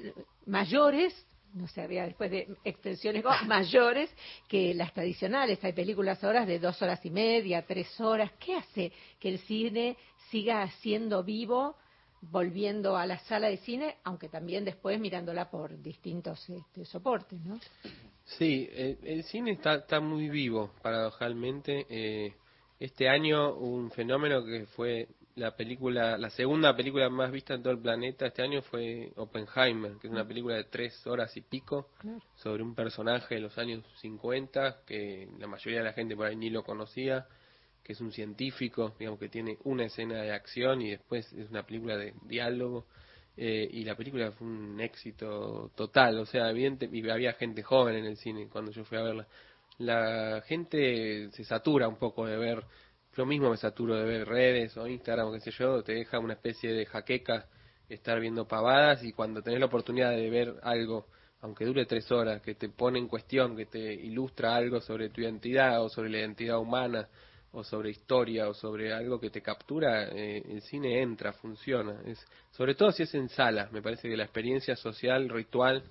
mayores, 0.46 1.14
no 1.56 1.68
sé, 1.68 1.82
había 1.82 2.06
después 2.06 2.30
de 2.30 2.48
extensiones 2.64 3.24
mayores 3.48 4.10
que 4.48 4.74
las 4.74 4.94
tradicionales? 4.94 5.64
Hay 5.64 5.74
películas 5.74 6.24
ahora 6.24 6.46
de 6.46 6.60
dos 6.60 6.82
horas 6.82 7.04
y 7.06 7.10
media, 7.10 7.66
tres 7.66 8.00
horas. 8.00 8.32
¿Qué 8.40 8.56
hace 8.56 8.92
que 9.20 9.30
el 9.30 9.40
cine 9.40 9.98
siga 10.30 10.70
siendo 10.82 11.24
vivo? 11.24 11.76
volviendo 12.32 12.98
a 12.98 13.06
la 13.06 13.20
sala 13.20 13.50
de 13.50 13.58
cine, 13.58 13.98
aunque 14.04 14.30
también 14.30 14.66
después 14.66 15.00
mirándola 15.00 15.48
por 15.52 15.80
distintos 15.80 16.50
este, 16.50 16.84
soportes, 16.84 17.40
¿no? 17.42 17.60
Sí, 18.24 18.68
el, 18.74 19.24
cine 19.26 19.52
está, 19.52 19.76
está 19.76 20.00
muy 20.00 20.28
vivo, 20.30 20.72
paradojalmente. 20.82 21.86
Eh, 21.88 22.34
Este 22.80 23.08
año 23.08 23.54
un 23.56 23.90
fenómeno 23.92 24.44
que 24.44 24.66
fue 24.66 25.08
la 25.36 25.56
película, 25.56 26.18
la 26.18 26.30
segunda 26.30 26.76
película 26.76 27.10
más 27.10 27.30
vista 27.32 27.54
en 27.54 27.62
todo 27.62 27.74
el 27.74 27.80
planeta 27.80 28.28
este 28.28 28.42
año 28.42 28.62
fue 28.62 29.12
Oppenheimer, 29.18 29.98
que 29.98 30.08
es 30.08 30.14
una 30.14 30.26
película 30.26 30.56
de 30.56 30.64
tres 30.64 31.06
horas 31.06 31.36
y 31.36 31.42
pico 31.42 31.90
sobre 32.36 32.64
un 32.64 32.74
personaje 32.74 33.36
de 33.36 33.42
los 33.42 33.58
años 33.58 33.84
50 34.00 34.84
que 34.86 35.28
la 35.38 35.48
mayoría 35.48 35.80
de 35.80 35.86
la 35.86 35.94
gente 35.94 36.16
por 36.16 36.28
ahí 36.28 36.38
ni 36.38 36.50
lo 36.50 36.64
conocía, 36.64 37.28
que 37.84 37.94
es 37.94 38.02
un 38.02 38.14
científico, 38.14 38.96
digamos 38.98 39.20
que 39.20 39.28
tiene 39.28 39.58
una 39.66 39.86
escena 39.86 40.22
de 40.22 40.32
acción 40.32 40.82
y 40.82 40.92
después 40.92 41.32
es 41.34 41.50
una 41.50 41.64
película 41.64 41.98
de 41.98 42.14
diálogo. 42.24 42.86
Eh, 43.38 43.68
y 43.70 43.84
la 43.84 43.96
película 43.96 44.32
fue 44.32 44.48
un 44.48 44.80
éxito 44.80 45.70
total, 45.76 46.18
o 46.20 46.26
sea, 46.26 46.50
evidente, 46.50 46.90
y 46.90 47.10
había 47.10 47.34
gente 47.34 47.64
joven 47.64 47.96
en 47.96 48.06
el 48.06 48.16
cine 48.16 48.48
cuando 48.50 48.72
yo 48.72 48.86
fui 48.86 48.98
a 48.98 49.02
verla. 49.02 49.28
La 49.78 50.42
gente 50.48 51.30
se 51.32 51.44
satura 51.44 51.90
un 51.90 51.98
poco 51.98 52.26
de 52.26 52.38
ver, 52.38 52.64
lo 53.16 53.26
mismo 53.26 53.50
me 53.50 53.58
saturo 53.58 53.96
de 53.96 54.04
ver 54.04 54.28
redes 54.28 54.76
o 54.78 54.88
Instagram 54.88 55.28
o 55.28 55.32
qué 55.34 55.40
sé 55.40 55.52
yo, 55.52 55.84
te 55.84 55.94
deja 55.94 56.20
una 56.20 56.34
especie 56.34 56.72
de 56.74 56.86
jaqueca 56.86 57.48
estar 57.90 58.20
viendo 58.20 58.48
pavadas 58.48 59.04
y 59.04 59.14
cuando 59.14 59.42
tenés 59.42 59.60
la 59.60 59.68
oportunidad 59.68 60.12
de 60.12 60.30
ver 60.30 60.56
algo, 60.64 61.08
aunque 61.42 61.66
dure 61.66 61.86
tres 61.86 62.12
horas, 62.12 62.42
que 62.42 62.56
te 62.56 62.70
pone 62.70 63.00
en 63.00 63.08
cuestión, 63.08 63.56
que 63.56 63.66
te 63.68 63.94
ilustra 63.94 64.56
algo 64.56 64.82
sobre 64.82 65.10
tu 65.10 65.22
identidad 65.22 65.84
o 65.84 65.90
sobre 65.90 66.10
la 66.10 66.20
identidad 66.20 66.60
humana 66.60 67.08
o 67.52 67.64
sobre 67.64 67.90
historia 67.90 68.50
o 68.50 68.54
sobre 68.54 68.94
algo 68.94 69.20
que 69.20 69.30
te 69.30 69.42
captura, 69.42 70.10
eh, 70.10 70.44
el 70.50 70.62
cine 70.62 71.02
entra, 71.02 71.32
funciona. 71.34 72.02
Es, 72.06 72.26
sobre 72.52 72.76
todo 72.76 72.92
si 72.92 73.04
es 73.04 73.14
en 73.16 73.30
sala, 73.30 73.70
me 73.72 73.82
parece 73.82 74.10
que 74.10 74.18
la 74.18 74.24
experiencia 74.26 74.76
social, 74.76 75.30
ritual, 75.30 75.84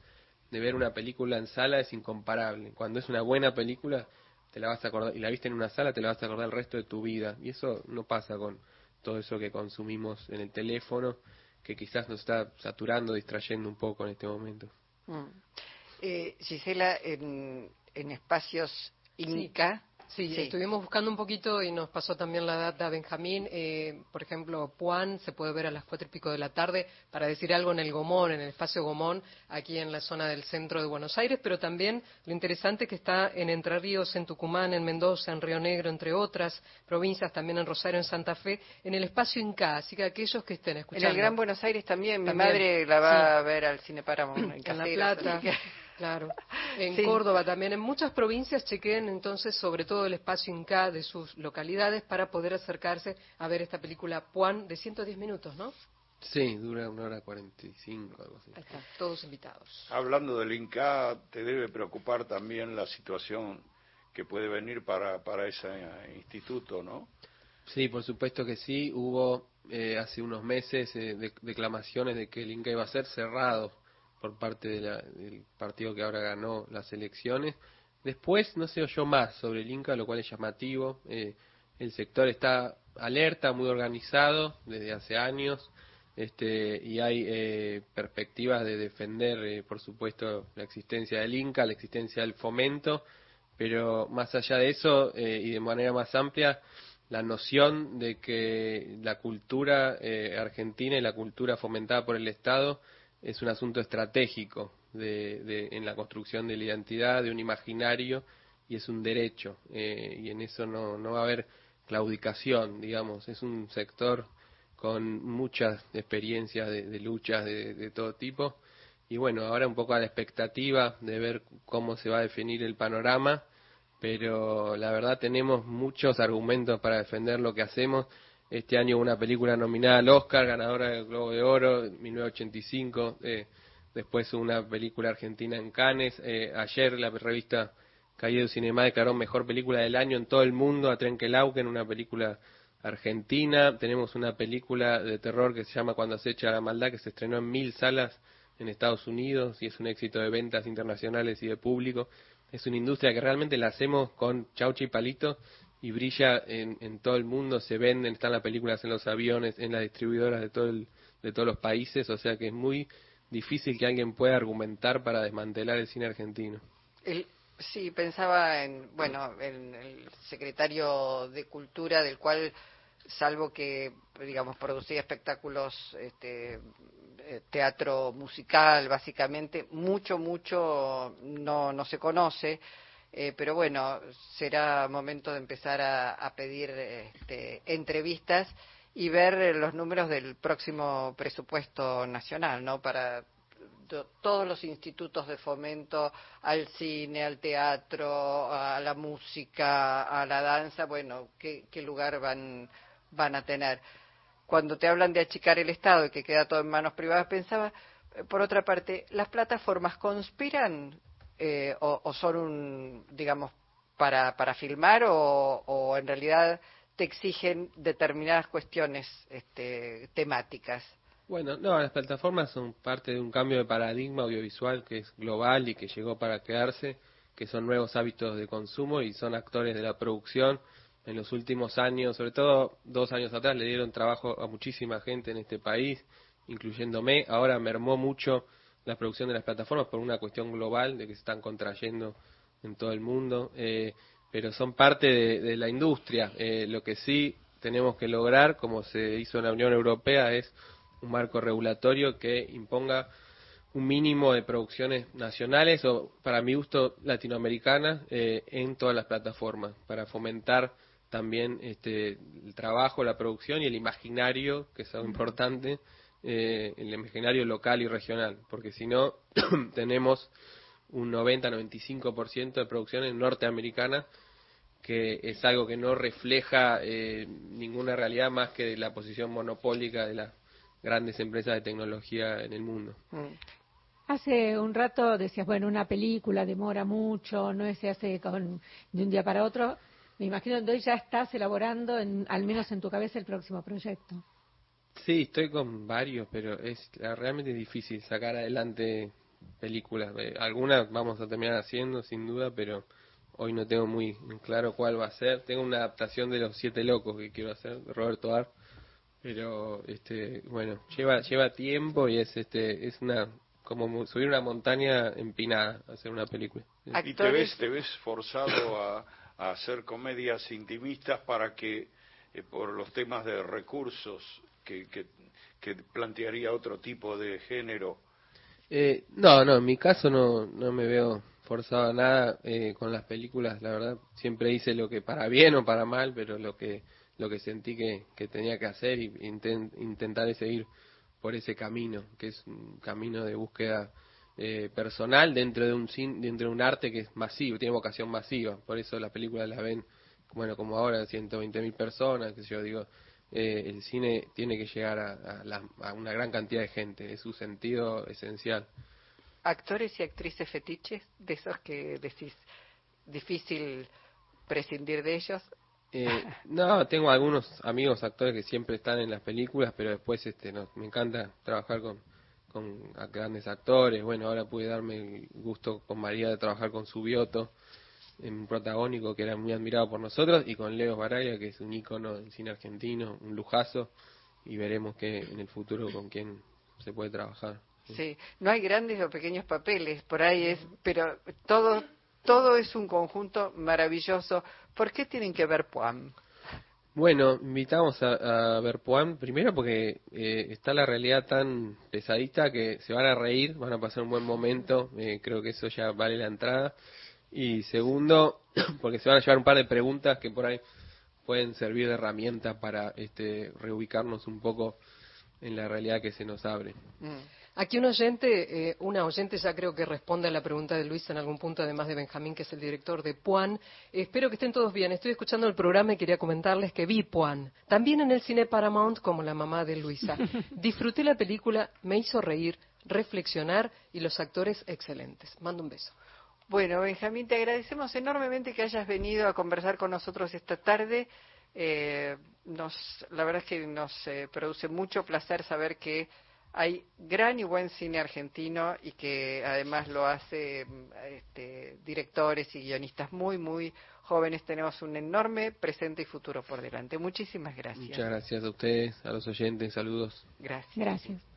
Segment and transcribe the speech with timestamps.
[0.51, 2.73] de ver una película en sala es incomparable.
[2.75, 4.07] Cuando es una buena película,
[4.55, 6.27] te la vas a acordar, y la viste en una sala, te la vas a
[6.27, 7.37] acordar el resto de tu vida.
[7.43, 8.61] Y eso no pasa con
[9.03, 11.17] todo eso que consumimos en el teléfono,
[11.65, 14.69] que quizás nos está saturando, distrayendo un poco en este momento.
[15.09, 15.25] Mm.
[16.03, 22.47] Eh, Gisela, en, en espacios Inca, Sí, estuvimos buscando un poquito y nos pasó también
[22.47, 23.49] la data Benjamín.
[23.51, 26.87] Eh, por ejemplo, Puan se puede ver a las cuatro y pico de la tarde,
[27.11, 30.45] para decir algo en el Gomón, en el espacio Gomón, aquí en la zona del
[30.45, 34.75] centro de Buenos Aires, pero también lo interesante que está en Entre Ríos, en Tucumán,
[34.75, 38.95] en Mendoza, en Río Negro, entre otras provincias, también en Rosario, en Santa Fe, en
[38.95, 39.77] el espacio Inca.
[39.77, 41.09] Así que aquellos que estén escuchando.
[41.09, 44.55] En el Gran Buenos Aires también, mi madre la va a ver al Cine Paramount
[44.55, 45.41] en, en La Plata.
[45.97, 46.29] Claro,
[46.77, 51.37] en Córdoba también, en muchas provincias chequeen entonces sobre todo el espacio Inca de sus
[51.37, 55.73] localidades para poder acercarse a ver esta película Puan de 110 minutos, ¿no?
[56.21, 58.51] Sí, dura una hora 45, algo así.
[58.57, 59.87] Ahí está, todos invitados.
[59.91, 63.63] Hablando del Inca, te debe preocupar también la situación
[64.13, 65.69] que puede venir para, para ese
[66.17, 67.09] instituto, ¿no?
[67.67, 68.91] Sí, por supuesto que sí.
[68.95, 73.73] Hubo eh, hace unos meses eh, declamaciones de que el Inca iba a ser cerrado
[74.25, 77.55] por parte del partido que ahora ganó las elecciones.
[78.03, 81.03] Después no se oyó más sobre el Inca, lo cual es llamativo.
[81.11, 81.35] Eh,
[81.79, 85.71] el sector está alerta, muy organizado desde hace años,
[86.17, 91.73] este, y hay eh, perspectivas de defender, eh, por supuesto, la existencia del Inca, la
[91.73, 93.05] existencia del fomento,
[93.59, 96.63] pero más allá de eso y de manera más amplia,
[97.11, 99.99] la noción de que la cultura
[100.39, 102.81] argentina y la cultura fomentada por el Estado
[103.25, 108.23] es un asunto estratégico de, en la construcción de la identidad, de un imaginario,
[108.69, 109.57] y es un derecho.
[109.73, 111.47] Eh, y en eso no, no va a haber
[111.87, 113.27] claudicación, digamos.
[113.29, 114.27] Es un sector
[114.77, 118.57] con muchas experiencias de, luchas de, de, todo tipo.
[119.09, 122.63] Y bueno, ahora un poco a la expectativa de ver cómo se va a definir
[122.63, 123.43] el panorama,
[124.01, 128.07] pero la verdad tenemos muchos argumentos para defender lo que hacemos
[128.59, 133.19] este año una película nominada al Oscar, ganadora del Globo de Oro, 1985.
[133.21, 133.47] Eh,
[133.93, 136.21] después una película argentina en Cannes.
[136.25, 137.73] Eh, ayer la revista
[138.17, 141.85] Calle de Cinema declaró mejor película del año en todo el mundo a Trenkelauken, una
[141.85, 142.39] película
[142.85, 143.77] argentina.
[143.77, 147.09] Tenemos una película de terror que se llama Cuando se echa la maldad, que se
[147.09, 148.21] estrenó en mil salas
[148.61, 152.09] en Estados Unidos y es un éxito de ventas internacionales y de público.
[152.53, 155.39] Es una industria que realmente la hacemos con chauchi y palito
[155.85, 159.59] y brilla en, en, todo el mundo, se venden, están las películas en los aviones,
[159.59, 162.89] en las distribuidoras de, todo de todos los países, o sea que es muy
[163.29, 166.59] difícil que alguien pueda argumentar para desmantelar el cine argentino.
[167.05, 167.27] El,
[167.59, 172.51] sí, pensaba en, bueno, en el secretario de Cultura, del cual,
[173.07, 176.61] salvo que, digamos, producía espectáculos, este,
[177.19, 182.59] eh, teatro musical, básicamente, mucho, mucho no, no se conoce
[183.17, 184.01] eh, pero bueno,
[184.37, 188.53] será momento de empezar a, pedir este, entrevistas
[188.93, 192.83] y ver los números del próximo presupuesto nacional, ¿no?
[192.83, 193.23] Para
[194.21, 200.87] todos los institutos de fomento al cine, al teatro, a la música, a la danza,
[200.87, 202.69] bueno, ¿qué, qué lugar van,
[203.13, 203.79] van a tener?
[204.45, 207.73] Cuando te hablan de achicar el Estado y que queda todo en manos privadas, pensaba,
[208.17, 210.99] eh, por otra parte, ¿las plataformas conspiran
[211.39, 213.51] eh, o, son un, digamos,
[213.97, 216.61] para, para filmar o, en realidad
[216.97, 220.85] te exigen determinadas cuestiones este, temáticas?
[221.27, 225.69] Bueno, no, las plataformas son parte de un cambio de paradigma audiovisual que es global
[225.69, 226.99] y que llegó para quedarse,
[227.35, 230.61] que son nuevos hábitos de consumo y son actores de la producción.
[231.07, 235.31] En los últimos años, sobre todo dos años atrás, le dieron trabajo a muchísima gente
[235.31, 236.05] en este país,
[236.47, 237.25] incluyéndome.
[237.29, 238.47] Ahora mermó mucho
[238.85, 242.15] la producción de las plataformas por una cuestión global de que se están contrayendo
[242.63, 243.51] en todo el mundo.
[243.57, 243.95] Eh,
[244.31, 246.33] pero son parte de, la industria.
[246.37, 250.53] Eh, lo que sí tenemos que lograr, como se hizo en la Unión Europea, es
[251.03, 253.09] un marco regulatorio que imponga
[253.75, 259.73] un mínimo de producciones nacionales o, para mi gusto, latinoamericanas eh, en todas las plataformas,
[259.87, 260.73] para fomentar
[261.11, 265.79] también este, el trabajo, la producción y el imaginario, que es algo importante,
[266.25, 269.15] eh, el imaginario local y regional, porque si no,
[269.75, 270.31] tenemos
[270.91, 274.07] un 90-95% de producciones norteamericanas
[274.81, 280.15] que es algo que no refleja eh, ninguna realidad más que la posición monopólica de
[280.15, 280.35] las
[280.83, 282.95] grandes empresas de tecnología en el mundo.
[283.11, 283.35] Mm.
[284.07, 288.61] Hace un rato decías, bueno, una película demora mucho, no se hace con,
[288.93, 289.79] de un día para otro.
[290.19, 294.23] Me imagino hoy ya estás elaborando, en, al menos en tu cabeza, el próximo proyecto.
[295.05, 299.11] Sí, estoy con varios, pero es realmente difícil sacar adelante
[299.61, 300.15] películas.
[300.19, 302.85] Eh, algunas vamos a terminar haciendo, sin duda, pero
[303.37, 305.43] Hoy no tengo muy claro cuál va a ser.
[305.45, 308.49] Tengo una adaptación de Los Siete Locos que quiero hacer, de Roberto Ar.
[309.23, 313.29] Pero, este, bueno, lleva, lleva tiempo y es, este, es una,
[313.63, 316.65] como subir una montaña empinada, hacer una película.
[316.85, 319.05] ¿Y te ves, te ves forzado a,
[319.37, 321.89] hacer comedias intimistas para que,
[322.33, 324.23] eh, por los temas de recursos
[324.65, 325.07] que, que,
[325.93, 327.99] plantearía otro tipo de género?
[328.69, 333.05] Eh, no, no, en mi caso no, no me veo forzado nada eh, con las
[333.05, 336.83] películas, la verdad, siempre hice lo que para bien o para mal, pero lo que
[337.19, 340.67] lo que sentí que, que tenía que hacer y intentar seguir
[341.21, 343.91] por ese camino, que es un camino de búsqueda
[344.37, 345.87] eh, personal dentro de un
[346.21, 349.63] dentro de un arte que es masivo, tiene vocación masiva, por eso las películas las
[349.63, 349.85] ven,
[350.33, 352.87] bueno, como ahora 120 mil personas, que yo digo,
[353.33, 355.43] eh, el cine tiene que llegar a,
[355.83, 358.67] a una gran cantidad de gente, es su sentido esencial
[359.45, 362.35] actores y actrices fetiches, de esos que decís
[363.07, 363.87] difícil
[364.49, 365.43] prescindir de ellos?
[365.93, 366.07] Eh,
[366.47, 370.71] no, tengo algunos amigos actores que siempre están en las películas, pero después este, no,
[370.75, 372.01] me encanta trabajar con,
[372.51, 374.03] con grandes actores.
[374.03, 377.53] Bueno, ahora pude darme el gusto con María de trabajar con Subioto,
[378.21, 381.61] en un protagónico que era muy admirado por nosotros, y con Leo Baraya, que es
[381.61, 383.91] un ícono del cine argentino, un lujazo,
[384.45, 386.41] y veremos que en el futuro con quién
[386.79, 387.61] se puede trabajar.
[387.85, 391.85] Sí, no hay grandes o pequeños papeles, por ahí es, pero todo,
[392.23, 394.43] todo es un conjunto maravilloso.
[394.75, 396.15] ¿Por qué tienen que ver Puan?
[396.95, 402.93] Bueno, invitamos a, ver Puan, primero porque eh, está la realidad tan pesadita que se
[402.93, 406.17] van a reír, van a pasar un buen momento, eh, creo que eso ya vale
[406.17, 406.75] la entrada.
[407.35, 408.43] Y segundo,
[408.81, 410.61] porque se van a llevar un par de preguntas que por ahí
[411.27, 414.79] pueden servir de herramienta para este, reubicarnos un poco
[415.41, 416.75] en la realidad que se nos abre.
[417.01, 417.19] Mm.
[417.57, 421.09] Aquí un oyente, eh, una oyente ya creo que responde a la pregunta de Luis
[421.11, 423.61] en algún punto, además de Benjamín, que es el director de Puan.
[423.93, 424.91] espero que estén todos bien.
[424.93, 429.01] Estoy escuchando el programa y quería comentarles que vi Puan, también en el cine Paramount
[429.01, 430.17] como la mamá de Luisa.
[430.51, 435.37] Disfruté la película, me hizo reír, reflexionar y los actores excelentes.
[435.41, 435.93] Mando un beso.
[436.55, 441.09] Bueno, Benjamín, te agradecemos enormemente que hayas venido a conversar con nosotros esta tarde.
[441.53, 442.73] Eh, nos,
[443.11, 446.09] la verdad es que nos eh, produce mucho placer saber que
[446.53, 450.65] hay gran y buen cine argentino y que además lo hace
[451.09, 454.45] este, directores y guionistas muy, muy jóvenes.
[454.45, 456.99] Tenemos un enorme presente y futuro por delante.
[456.99, 457.89] Muchísimas gracias.
[457.89, 459.73] Muchas gracias a ustedes, a los oyentes.
[459.73, 460.25] Saludos.
[460.39, 460.77] Gracias.
[460.77, 461.21] Gracias.